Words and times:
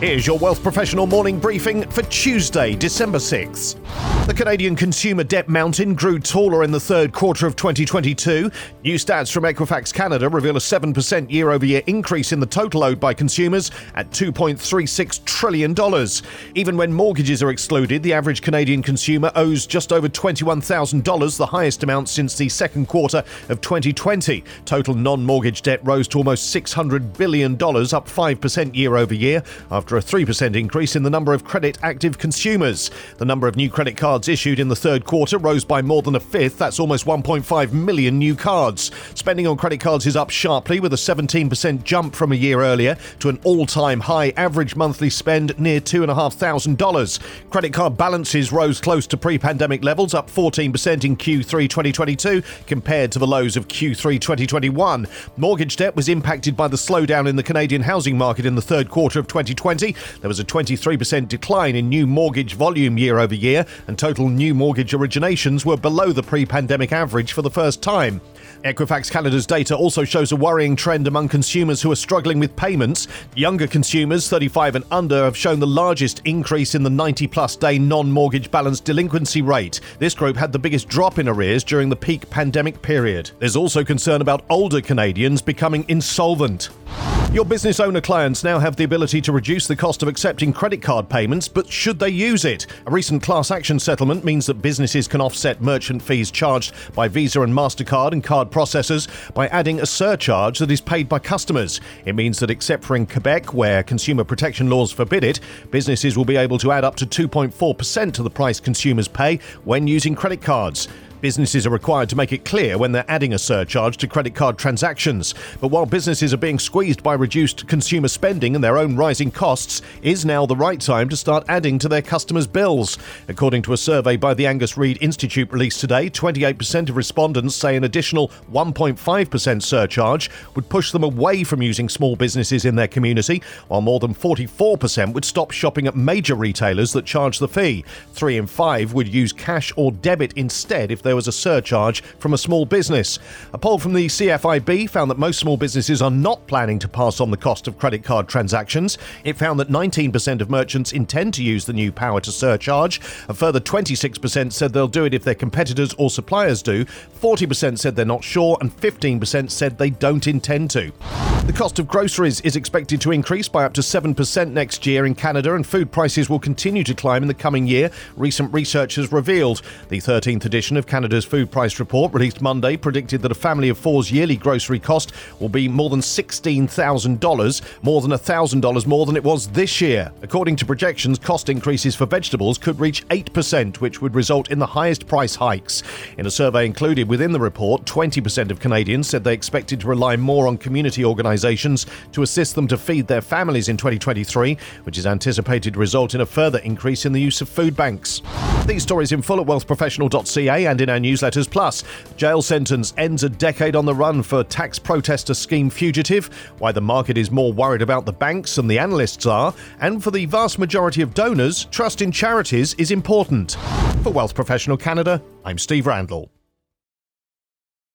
Here's 0.00 0.26
your 0.26 0.38
Wealth 0.38 0.62
Professional 0.62 1.06
morning 1.06 1.38
briefing 1.38 1.82
for 1.90 2.00
Tuesday, 2.04 2.74
December 2.74 3.18
6th. 3.18 3.76
The 4.26 4.32
Canadian 4.32 4.74
consumer 4.74 5.24
debt 5.24 5.46
mountain 5.46 5.94
grew 5.94 6.18
taller 6.18 6.64
in 6.64 6.70
the 6.70 6.80
third 6.80 7.12
quarter 7.12 7.46
of 7.46 7.54
2022. 7.54 8.50
New 8.82 8.94
stats 8.94 9.30
from 9.30 9.44
Equifax 9.44 9.92
Canada 9.92 10.28
reveal 10.30 10.56
a 10.56 10.60
7% 10.60 11.30
year 11.30 11.50
over 11.50 11.66
year 11.66 11.82
increase 11.86 12.32
in 12.32 12.40
the 12.40 12.46
total 12.46 12.82
owed 12.82 12.98
by 12.98 13.12
consumers 13.12 13.70
at 13.94 14.08
$2.36 14.10 15.22
trillion. 15.26 15.74
Even 16.54 16.78
when 16.78 16.92
mortgages 16.92 17.42
are 17.42 17.50
excluded, 17.50 18.02
the 18.02 18.14
average 18.14 18.40
Canadian 18.40 18.82
consumer 18.82 19.30
owes 19.34 19.66
just 19.66 19.92
over 19.92 20.08
$21,000, 20.08 21.36
the 21.36 21.44
highest 21.44 21.82
amount 21.82 22.08
since 22.08 22.36
the 22.36 22.48
second 22.48 22.88
quarter 22.88 23.22
of 23.50 23.60
2020. 23.60 24.44
Total 24.64 24.94
non 24.94 25.22
mortgage 25.24 25.60
debt 25.60 25.80
rose 25.82 26.08
to 26.08 26.18
almost 26.18 26.54
$600 26.54 27.18
billion, 27.18 27.54
up 27.54 28.08
5% 28.08 28.74
year 28.74 28.96
over 28.96 29.12
year, 29.12 29.42
after 29.70 29.89
a 29.96 30.02
3% 30.02 30.56
increase 30.56 30.96
in 30.96 31.02
the 31.02 31.10
number 31.10 31.32
of 31.32 31.44
credit 31.44 31.78
active 31.82 32.18
consumers. 32.18 32.90
The 33.18 33.24
number 33.24 33.46
of 33.46 33.56
new 33.56 33.70
credit 33.70 33.96
cards 33.96 34.28
issued 34.28 34.60
in 34.60 34.68
the 34.68 34.76
third 34.76 35.04
quarter 35.04 35.38
rose 35.38 35.64
by 35.64 35.82
more 35.82 36.02
than 36.02 36.16
a 36.16 36.20
fifth. 36.20 36.58
That's 36.58 36.80
almost 36.80 37.06
1.5 37.06 37.72
million 37.72 38.18
new 38.18 38.34
cards. 38.34 38.90
Spending 39.14 39.46
on 39.46 39.56
credit 39.56 39.80
cards 39.80 40.06
is 40.06 40.16
up 40.16 40.30
sharply, 40.30 40.80
with 40.80 40.92
a 40.92 40.96
17% 40.96 41.84
jump 41.84 42.14
from 42.14 42.32
a 42.32 42.36
year 42.36 42.60
earlier 42.60 42.96
to 43.20 43.28
an 43.28 43.38
all 43.44 43.66
time 43.66 44.00
high 44.00 44.32
average 44.36 44.76
monthly 44.76 45.10
spend 45.10 45.58
near 45.58 45.80
$2,500. 45.80 47.50
Credit 47.50 47.72
card 47.72 47.96
balances 47.96 48.52
rose 48.52 48.80
close 48.80 49.06
to 49.06 49.16
pre 49.16 49.38
pandemic 49.38 49.84
levels, 49.84 50.14
up 50.14 50.30
14% 50.30 51.04
in 51.04 51.16
Q3 51.16 51.68
2022 51.68 52.42
compared 52.66 53.12
to 53.12 53.18
the 53.18 53.26
lows 53.26 53.56
of 53.56 53.68
Q3 53.68 54.20
2021. 54.20 55.06
Mortgage 55.36 55.76
debt 55.76 55.96
was 55.96 56.08
impacted 56.08 56.56
by 56.56 56.68
the 56.68 56.76
slowdown 56.76 57.28
in 57.28 57.36
the 57.36 57.42
Canadian 57.42 57.82
housing 57.82 58.16
market 58.16 58.46
in 58.46 58.54
the 58.54 58.62
third 58.62 58.88
quarter 58.88 59.18
of 59.18 59.26
2020. 59.80 60.20
There 60.20 60.28
was 60.28 60.40
a 60.40 60.44
23% 60.44 61.28
decline 61.28 61.76
in 61.76 61.88
new 61.88 62.06
mortgage 62.06 62.54
volume 62.54 62.98
year 62.98 63.18
over 63.18 63.34
year, 63.34 63.66
and 63.86 63.98
total 63.98 64.28
new 64.28 64.54
mortgage 64.54 64.92
originations 64.92 65.64
were 65.64 65.76
below 65.76 66.12
the 66.12 66.22
pre 66.22 66.46
pandemic 66.46 66.92
average 66.92 67.32
for 67.32 67.42
the 67.42 67.50
first 67.50 67.82
time. 67.82 68.20
Equifax 68.64 69.10
Canada's 69.10 69.46
data 69.46 69.74
also 69.74 70.04
shows 70.04 70.32
a 70.32 70.36
worrying 70.36 70.76
trend 70.76 71.06
among 71.06 71.28
consumers 71.28 71.80
who 71.80 71.90
are 71.90 71.96
struggling 71.96 72.38
with 72.38 72.54
payments. 72.56 73.08
Younger 73.34 73.66
consumers, 73.66 74.28
35 74.28 74.76
and 74.76 74.84
under, 74.90 75.24
have 75.24 75.36
shown 75.36 75.60
the 75.60 75.66
largest 75.66 76.20
increase 76.26 76.74
in 76.74 76.82
the 76.82 76.90
90 76.90 77.26
plus 77.26 77.56
day 77.56 77.78
non 77.78 78.12
mortgage 78.12 78.50
balance 78.50 78.80
delinquency 78.80 79.40
rate. 79.40 79.80
This 79.98 80.14
group 80.14 80.36
had 80.36 80.52
the 80.52 80.58
biggest 80.58 80.88
drop 80.88 81.18
in 81.18 81.28
arrears 81.28 81.64
during 81.64 81.88
the 81.88 81.96
peak 81.96 82.28
pandemic 82.28 82.82
period. 82.82 83.30
There's 83.38 83.56
also 83.56 83.82
concern 83.82 84.20
about 84.20 84.44
older 84.50 84.82
Canadians 84.82 85.40
becoming 85.40 85.86
insolvent. 85.88 86.68
Your 87.32 87.44
business 87.44 87.78
owner 87.78 88.00
clients 88.00 88.42
now 88.42 88.58
have 88.58 88.74
the 88.74 88.82
ability 88.82 89.20
to 89.20 89.30
reduce 89.30 89.68
the 89.68 89.76
cost 89.76 90.02
of 90.02 90.08
accepting 90.08 90.52
credit 90.52 90.82
card 90.82 91.08
payments, 91.08 91.46
but 91.46 91.70
should 91.70 92.00
they 92.00 92.08
use 92.08 92.44
it? 92.44 92.66
A 92.86 92.90
recent 92.90 93.22
class 93.22 93.52
action 93.52 93.78
settlement 93.78 94.24
means 94.24 94.46
that 94.46 94.54
businesses 94.54 95.06
can 95.06 95.20
offset 95.20 95.62
merchant 95.62 96.02
fees 96.02 96.32
charged 96.32 96.74
by 96.92 97.06
Visa 97.06 97.42
and 97.42 97.54
MasterCard 97.54 98.10
and 98.10 98.24
card 98.24 98.50
processors 98.50 99.06
by 99.32 99.46
adding 99.46 99.78
a 99.78 99.86
surcharge 99.86 100.58
that 100.58 100.72
is 100.72 100.80
paid 100.80 101.08
by 101.08 101.20
customers. 101.20 101.80
It 102.04 102.16
means 102.16 102.40
that, 102.40 102.50
except 102.50 102.82
for 102.82 102.96
in 102.96 103.06
Quebec, 103.06 103.54
where 103.54 103.84
consumer 103.84 104.24
protection 104.24 104.68
laws 104.68 104.90
forbid 104.90 105.22
it, 105.22 105.38
businesses 105.70 106.16
will 106.16 106.24
be 106.24 106.36
able 106.36 106.58
to 106.58 106.72
add 106.72 106.82
up 106.82 106.96
to 106.96 107.06
2.4% 107.06 108.12
to 108.12 108.24
the 108.24 108.30
price 108.30 108.58
consumers 108.58 109.06
pay 109.06 109.38
when 109.62 109.86
using 109.86 110.16
credit 110.16 110.42
cards. 110.42 110.88
Businesses 111.20 111.66
are 111.66 111.70
required 111.70 112.08
to 112.08 112.16
make 112.16 112.32
it 112.32 112.46
clear 112.46 112.78
when 112.78 112.92
they're 112.92 113.04
adding 113.06 113.34
a 113.34 113.38
surcharge 113.38 113.98
to 113.98 114.08
credit 114.08 114.34
card 114.34 114.56
transactions. 114.56 115.34
But 115.60 115.68
while 115.68 115.84
businesses 115.84 116.32
are 116.32 116.38
being 116.38 116.58
squeezed 116.58 117.02
by 117.02 117.12
reduced 117.12 117.66
consumer 117.66 118.08
spending 118.08 118.54
and 118.54 118.64
their 118.64 118.78
own 118.78 118.96
rising 118.96 119.30
costs, 119.30 119.82
is 120.02 120.24
now 120.24 120.46
the 120.46 120.56
right 120.56 120.80
time 120.80 121.10
to 121.10 121.16
start 121.16 121.44
adding 121.46 121.78
to 121.80 121.88
their 121.88 122.00
customers' 122.00 122.46
bills. 122.46 122.96
According 123.28 123.62
to 123.62 123.74
a 123.74 123.76
survey 123.76 124.16
by 124.16 124.32
the 124.32 124.46
Angus 124.46 124.78
Reid 124.78 124.96
Institute 125.02 125.52
released 125.52 125.80
today, 125.80 126.08
28% 126.08 126.88
of 126.88 126.96
respondents 126.96 127.54
say 127.54 127.76
an 127.76 127.84
additional 127.84 128.28
1.5% 128.50 129.62
surcharge 129.62 130.30
would 130.54 130.68
push 130.70 130.90
them 130.90 131.04
away 131.04 131.44
from 131.44 131.60
using 131.60 131.88
small 131.88 132.16
businesses 132.16 132.64
in 132.64 132.76
their 132.76 132.88
community, 132.88 133.42
while 133.68 133.82
more 133.82 134.00
than 134.00 134.14
44% 134.14 135.12
would 135.12 135.24
stop 135.26 135.50
shopping 135.50 135.86
at 135.86 135.94
major 135.96 136.34
retailers 136.34 136.92
that 136.92 137.04
charge 137.04 137.38
the 137.38 137.48
fee. 137.48 137.84
Three 138.12 138.38
in 138.38 138.46
five 138.46 138.94
would 138.94 139.08
use 139.08 139.32
cash 139.32 139.70
or 139.76 139.92
debit 139.92 140.32
instead 140.34 140.90
if 140.90 141.02
they 141.02 141.09
there 141.10 141.16
was 141.16 141.26
a 141.26 141.32
surcharge 141.32 142.02
from 142.20 142.34
a 142.34 142.38
small 142.38 142.64
business. 142.64 143.18
A 143.52 143.58
poll 143.58 143.80
from 143.80 143.94
the 143.94 144.06
CFIB 144.06 144.88
found 144.88 145.10
that 145.10 145.18
most 145.18 145.40
small 145.40 145.56
businesses 145.56 146.00
are 146.00 146.08
not 146.08 146.46
planning 146.46 146.78
to 146.78 146.86
pass 146.86 147.18
on 147.18 147.32
the 147.32 147.36
cost 147.36 147.66
of 147.66 147.76
credit 147.80 148.04
card 148.04 148.28
transactions. 148.28 148.96
It 149.24 149.36
found 149.36 149.58
that 149.58 149.70
19% 149.70 150.40
of 150.40 150.48
merchants 150.48 150.92
intend 150.92 151.34
to 151.34 151.42
use 151.42 151.64
the 151.64 151.72
new 151.72 151.90
power 151.90 152.20
to 152.20 152.30
surcharge. 152.30 153.00
A 153.28 153.34
further 153.34 153.58
26% 153.58 154.52
said 154.52 154.72
they'll 154.72 154.86
do 154.86 155.04
it 155.04 155.12
if 155.12 155.24
their 155.24 155.34
competitors 155.34 155.92
or 155.98 156.10
suppliers 156.10 156.62
do. 156.62 156.84
40% 156.84 157.76
said 157.76 157.96
they're 157.96 158.04
not 158.04 158.22
sure, 158.22 158.56
and 158.60 158.70
15% 158.76 159.50
said 159.50 159.78
they 159.78 159.90
don't 159.90 160.28
intend 160.28 160.70
to. 160.70 160.92
The 161.50 161.58
cost 161.58 161.80
of 161.80 161.88
groceries 161.88 162.40
is 162.42 162.54
expected 162.54 163.00
to 163.00 163.10
increase 163.10 163.48
by 163.48 163.64
up 163.64 163.72
to 163.72 163.80
7% 163.80 164.52
next 164.52 164.86
year 164.86 165.04
in 165.04 165.16
Canada, 165.16 165.56
and 165.56 165.66
food 165.66 165.90
prices 165.90 166.30
will 166.30 166.38
continue 166.38 166.84
to 166.84 166.94
climb 166.94 167.22
in 167.22 167.28
the 167.28 167.34
coming 167.34 167.66
year, 167.66 167.90
recent 168.16 168.54
research 168.54 168.94
has 168.94 169.10
revealed. 169.10 169.60
The 169.88 169.98
13th 169.98 170.44
edition 170.44 170.76
of 170.76 170.86
Canada's 170.86 171.24
Food 171.24 171.50
Price 171.50 171.80
Report, 171.80 172.14
released 172.14 172.40
Monday, 172.40 172.76
predicted 172.76 173.22
that 173.22 173.32
a 173.32 173.34
family 173.34 173.68
of 173.68 173.78
four's 173.78 174.12
yearly 174.12 174.36
grocery 174.36 174.78
cost 174.78 175.10
will 175.40 175.48
be 175.48 175.66
more 175.66 175.90
than 175.90 175.98
$16,000, 175.98 177.62
more 177.82 178.00
than 178.00 178.12
$1,000 178.12 178.86
more 178.86 179.04
than 179.04 179.16
it 179.16 179.24
was 179.24 179.48
this 179.48 179.80
year. 179.80 180.12
According 180.22 180.54
to 180.54 180.64
projections, 180.64 181.18
cost 181.18 181.48
increases 181.48 181.96
for 181.96 182.06
vegetables 182.06 182.58
could 182.58 182.78
reach 182.78 183.04
8%, 183.08 183.80
which 183.80 184.00
would 184.00 184.14
result 184.14 184.52
in 184.52 184.60
the 184.60 184.66
highest 184.66 185.08
price 185.08 185.34
hikes. 185.34 185.82
In 186.16 186.26
a 186.26 186.30
survey 186.30 186.64
included 186.64 187.08
within 187.08 187.32
the 187.32 187.40
report, 187.40 187.86
20% 187.86 188.52
of 188.52 188.60
Canadians 188.60 189.08
said 189.08 189.24
they 189.24 189.34
expected 189.34 189.80
to 189.80 189.88
rely 189.88 190.14
more 190.14 190.46
on 190.46 190.56
community 190.56 191.04
organisations 191.04 191.39
organisations 191.40 191.86
to 192.12 192.22
assist 192.22 192.54
them 192.54 192.68
to 192.68 192.76
feed 192.76 193.06
their 193.06 193.22
families 193.22 193.68
in 193.68 193.76
2023, 193.76 194.56
which 194.84 194.98
is 194.98 195.06
anticipated 195.06 195.74
to 195.74 195.80
result 195.80 196.14
in 196.14 196.20
a 196.20 196.26
further 196.26 196.58
increase 196.58 197.06
in 197.06 197.12
the 197.12 197.20
use 197.20 197.40
of 197.40 197.48
food 197.48 197.74
banks. 197.74 198.22
These 198.66 198.82
stories 198.82 199.12
in 199.12 199.22
full 199.22 199.40
at 199.40 199.46
wealthprofessional.ca 199.46 200.66
and 200.66 200.80
in 200.80 200.90
our 200.90 200.98
newsletters. 200.98 201.50
Plus, 201.50 201.82
jail 202.16 202.42
sentence 202.42 202.92
ends 202.96 203.24
a 203.24 203.28
decade 203.28 203.74
on 203.74 203.86
the 203.86 203.94
run 203.94 204.22
for 204.22 204.44
tax 204.44 204.78
protester 204.78 205.34
scheme 205.34 205.70
fugitive, 205.70 206.26
why 206.58 206.72
the 206.72 206.80
market 206.80 207.16
is 207.16 207.30
more 207.30 207.52
worried 207.52 207.82
about 207.82 208.04
the 208.04 208.12
banks 208.12 208.56
than 208.56 208.66
the 208.66 208.78
analysts 208.78 209.26
are, 209.26 209.54
and 209.80 210.02
for 210.02 210.10
the 210.10 210.26
vast 210.26 210.58
majority 210.58 211.02
of 211.02 211.14
donors, 211.14 211.64
trust 211.66 212.02
in 212.02 212.12
charities 212.12 212.74
is 212.74 212.90
important. 212.90 213.52
For 214.02 214.12
Wealth 214.12 214.34
Professional 214.34 214.76
Canada, 214.76 215.22
I'm 215.44 215.58
Steve 215.58 215.86
Randall. 215.86 216.30